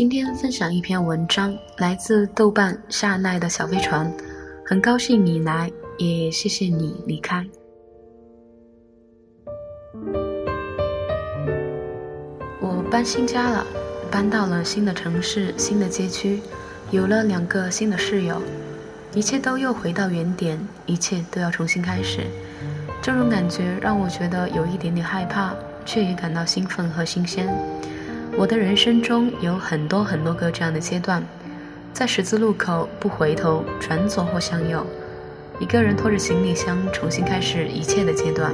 [0.00, 4.10] 今天分享一篇文章，来自豆瓣夏奈的小飞船。
[4.64, 7.46] 很高兴你来，也谢谢你离开。
[12.62, 13.66] 我搬新家了，
[14.10, 16.40] 搬到了新的城市、新的街区，
[16.90, 18.40] 有了两个新的室友，
[19.12, 22.22] 一切都又回到原点，一切都要重新开始。
[23.02, 25.54] 这种感觉让我觉得有一点点害怕，
[25.84, 27.54] 却也感到兴奋和新鲜。
[28.36, 31.22] 我的人生中有很多很多个这样的阶段，
[31.92, 34.86] 在十字路口不回头，转左或向右，
[35.58, 38.52] 一个人拖着行李箱重新开始一切的阶段。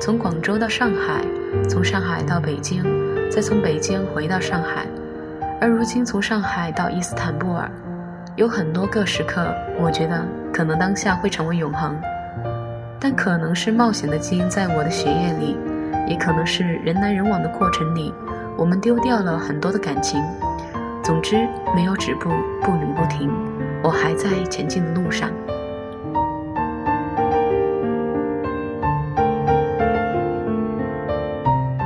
[0.00, 1.24] 从广州到上海，
[1.68, 2.84] 从上海到北京，
[3.30, 4.86] 再从北京回到上海，
[5.60, 7.70] 而如今从上海到伊斯坦布尔，
[8.36, 11.96] 有很多个时刻，我觉得可能当下会成为永恒。
[13.00, 15.56] 但可能是冒险的基因在我的血液里，
[16.08, 18.12] 也可能是人来人往的过程里，
[18.56, 20.22] 我们丢掉了很多的感情。
[21.02, 22.30] 总之，没有止步，
[22.62, 23.30] 步履不停，
[23.82, 25.30] 我还在前进的路上。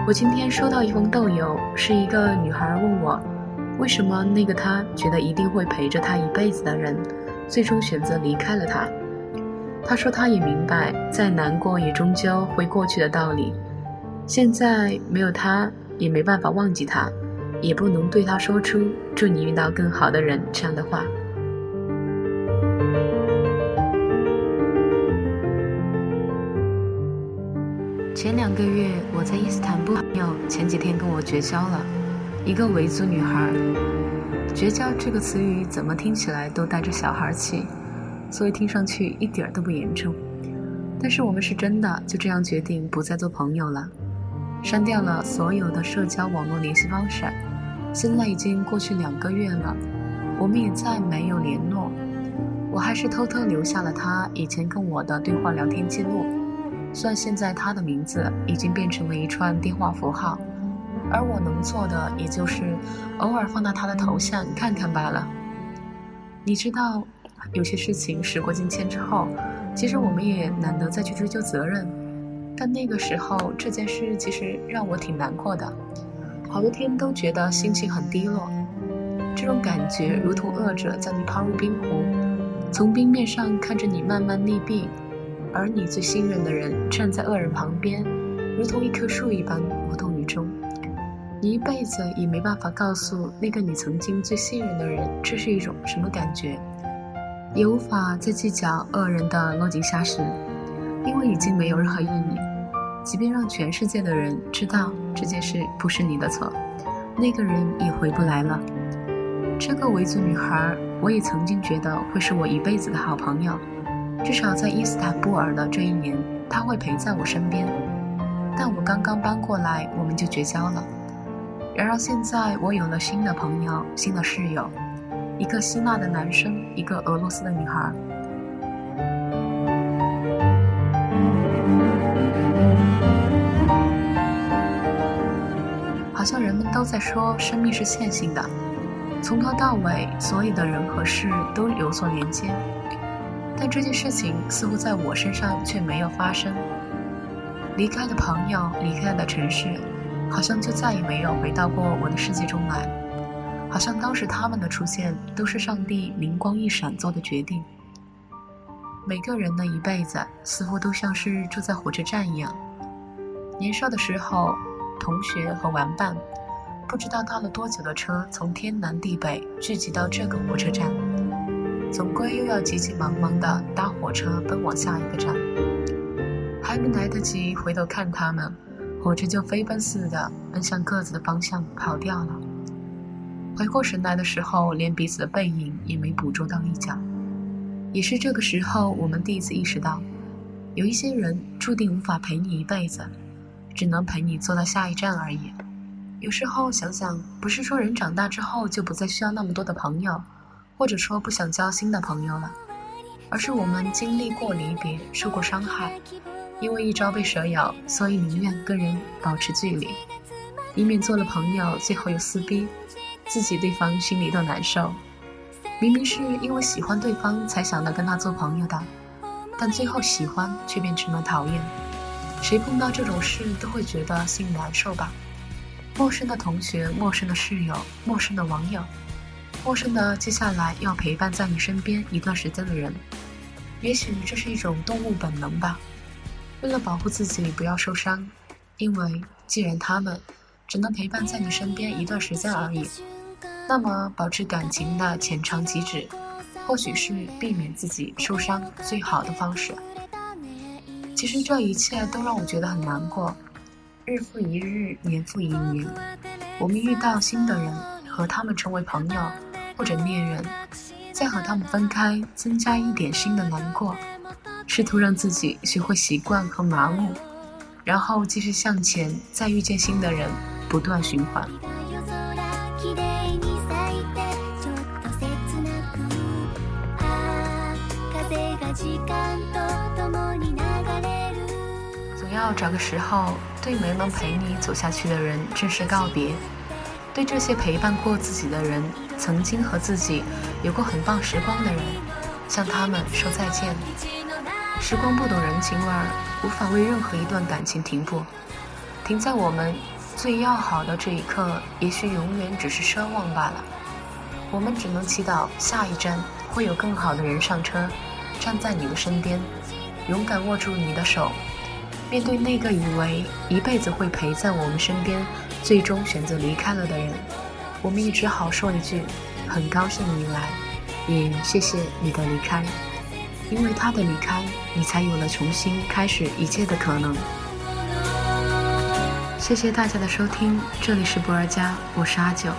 [0.07, 3.21] 我今天收到一封豆邮，是一个女孩问我，
[3.79, 6.97] 为什么那个她觉得一定会陪着她一辈子的人，
[7.47, 8.89] 最终选择离开了她。
[9.85, 13.53] 他说：“她也明白，再难过也终究会过去的道理。
[14.27, 17.09] 现在没有他，也没办法忘记他，
[17.63, 18.81] 也不能对他说出
[19.15, 21.05] ‘祝你遇到更好的人’这样的话。”
[28.13, 31.87] 前两个月我在伊斯坦布尔，朋友前几天跟我绝交了，
[32.45, 33.53] 一个维族女孩。
[34.55, 37.65] 绝交这个词语怎么听起来都带着小孩气。
[38.33, 40.15] 所以听上去一点都不严重，
[41.01, 43.89] 但是我们是真的就这样决定不再做朋友了，
[44.63, 47.25] 删掉了所有的社交网络联系方式。
[47.93, 49.75] 现在已经过去两个月了，
[50.39, 51.91] 我们也再没有联络。
[52.71, 56.25] 我还是偷偷留下了他以前跟我的对话聊天记录，
[56.93, 60.39] 虽然现在他的名字已经变成了一串电话符号，
[61.11, 62.63] 而我能做的也就是
[63.19, 65.27] 偶尔放大他的头像看看罢了。
[66.45, 67.03] 你知道。
[67.55, 69.27] 有些事情时过境迁之后，
[69.75, 71.89] 其实我们也懒得再去追究责任。
[72.61, 75.73] 但那个时候，这件事其实让我挺难过的，
[76.47, 78.51] 好多天都觉得心情很低落。
[79.35, 82.05] 这种感觉如同恶者将你抛入冰湖，
[82.71, 84.85] 从冰面上看着你慢慢溺毙，
[85.55, 88.05] 而你最信任的人站在恶人旁边，
[88.59, 90.47] 如同一棵树一般无动于衷。
[91.41, 96.61] 你一辈子也没办法告诉那个你曾经最信任的人，这是一种什么感觉。
[97.55, 100.21] 也无法再计较恶人的落井下石，
[101.25, 102.39] 已经没有任何意义。
[103.03, 106.53] 即便让全世界的人知道这件事不是你的错，
[107.17, 108.61] 那个人也回不来了。
[109.59, 113.59] 这个维族女孩，我也曾经觉得会是我一辈子的好朋友，
[114.25, 116.17] 至少在伊斯坦布尔的这一年，
[116.49, 117.67] 她会陪在我身边。
[118.57, 120.85] 但我刚刚搬过来，我们就绝交了。
[121.75, 124.69] 然而现在，我有了新的朋友，新的室友。
[125.39, 127.91] 一个希腊的男生，一个俄罗斯的女孩。
[136.21, 138.45] 好像人们都在说，生命是线性的，
[139.23, 142.55] 从头到尾，所有的人和事都有所连接。
[143.57, 146.55] 但这件事情似乎在我身上却没有发生。
[147.79, 149.81] 离开的朋友，离开的城市，
[150.31, 152.87] 好像就再也没有回到过我的世界中来。
[153.71, 157.65] 好像当时他们的出现都是上帝灵光一闪做的决定。
[159.07, 162.55] 每个人的一辈子似乎都像是住在火车站一样。
[163.59, 164.55] 年少的时候，
[165.01, 166.15] 同学和玩伴，
[166.87, 170.93] 不知道搭了多久的车，从天南地北聚集到这个火车站，
[171.91, 175.35] 总归又要急急忙忙地搭火车奔往下一个站。
[176.63, 178.55] 还没来得及回头看他们，
[179.03, 182.41] 火车就飞奔似的奔向各自的方向跑掉了。
[183.57, 186.97] 回过神来的时候，连彼此的背影也没捕捉到一角。
[187.93, 190.01] 也是这个时候，我们第一次意识到，
[190.75, 193.01] 有一些人注定无法陪你一辈子，
[193.75, 195.53] 只能陪你坐到下一站而已。
[196.21, 200.23] 有时候想想，不是说人长大之后就不再需要那么多的朋友，
[200.77, 202.51] 或者说不想交新的朋友了，
[203.31, 205.99] 而是我们经历过离别，受过伤害，
[206.61, 209.89] 因为一朝被蛇咬，所以宁愿跟人保持距离，
[210.75, 212.69] 以免做了朋友最后又撕逼。
[213.27, 214.93] 自己对方心里都难受，
[215.81, 218.83] 明明是因为喜欢对方才想到跟他做朋友的，
[219.57, 221.63] 但最后喜欢却变成了讨厌。
[222.43, 225.13] 谁碰到这种事都会觉得心里难受吧？
[225.97, 228.83] 陌生的同学、陌生的室友、陌生的网友、
[229.65, 232.93] 陌生的接下来要陪伴在你身边一段时间的人，
[233.83, 235.79] 也许这是一种动物本能吧。
[236.63, 238.27] 为了保护自己不要受伤，
[238.79, 240.19] 因为既然他们
[240.67, 242.89] 只能陪伴在你身边一段时间而已，
[243.69, 246.09] 那么保持感情的浅尝即止，
[246.67, 249.75] 或许是避免自己受伤最好的方式。
[251.15, 253.37] 其实这一切都让我觉得很难过。
[254.07, 255.87] 日复一日，年复一年，
[256.59, 257.73] 我们遇到新的人，
[258.09, 259.21] 和他们成为朋友
[259.77, 260.45] 或者恋人，
[261.13, 263.95] 再和他们分开，增加一点新的难过。
[264.67, 267.13] 试图让自己学会习惯和麻木，
[267.85, 270.31] 然后继续向前，再遇见新的人，
[270.69, 271.49] 不断循环。
[282.51, 286.33] 要找个时候，对没能陪你走下去的人正式告别，
[287.15, 288.83] 对这些陪伴过自己的人，
[289.17, 290.25] 曾经和自己
[290.65, 291.81] 有过很棒时光的人，
[292.49, 293.73] 向他们说再见。
[294.81, 296.07] 时光不懂人情味儿，
[296.43, 298.21] 无法为任何一段感情停步。
[299.05, 299.73] 停在我们
[300.17, 303.65] 最要好的这一刻，也许永远只是奢望罢了。
[304.51, 306.19] 我们只能祈祷下一站
[306.49, 307.89] 会有更好的人上车，
[308.41, 309.39] 站在你的身边，
[310.09, 311.31] 勇敢握住你的手。
[312.11, 315.25] 面对那个以为一辈子会陪在我们身边，
[315.63, 317.13] 最终选择离开了的人，
[317.81, 319.03] 我们也只好说一句：
[319.47, 320.51] 很高兴你来，
[321.07, 322.65] 也谢谢你的离开。
[323.49, 327.15] 因为他的离开，你才有了重新开始一切的可能。
[329.39, 332.51] 谢谢大家的收听，这里是不二家，我是阿九。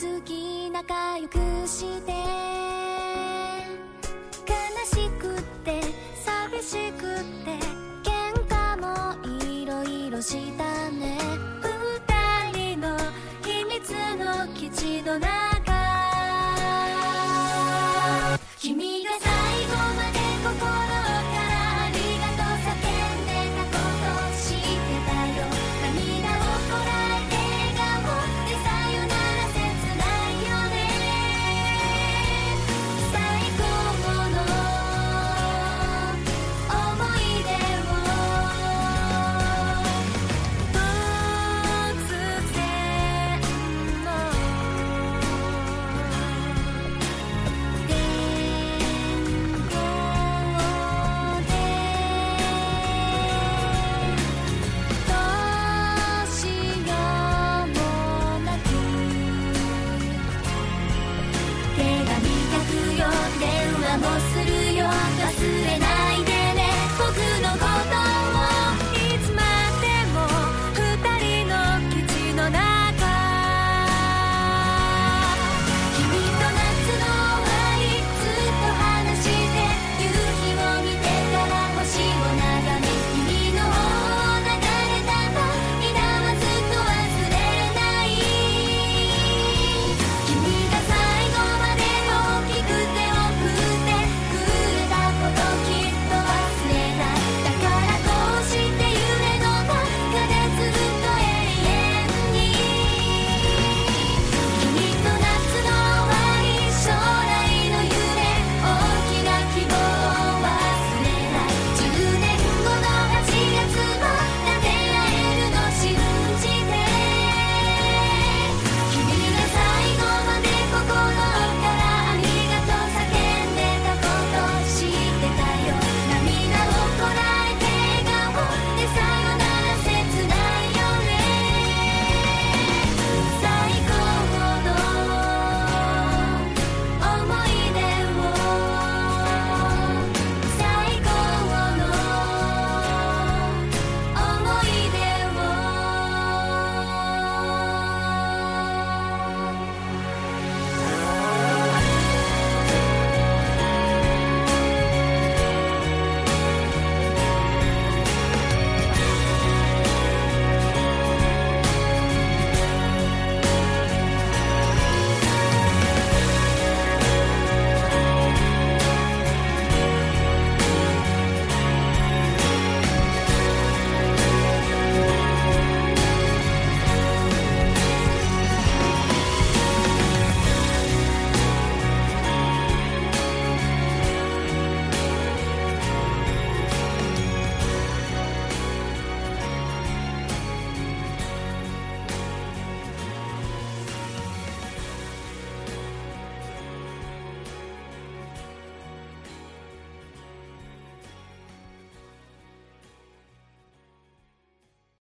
[0.00, 2.12] 続き仲良くして。
[4.46, 4.54] 悲
[4.86, 5.80] しくって
[6.14, 7.58] 寂しくって
[8.04, 8.86] 喧嘩も
[9.26, 11.18] いろいろしたね。
[12.52, 12.96] 二人の
[13.42, 13.90] 秘密
[14.22, 15.57] の基地の中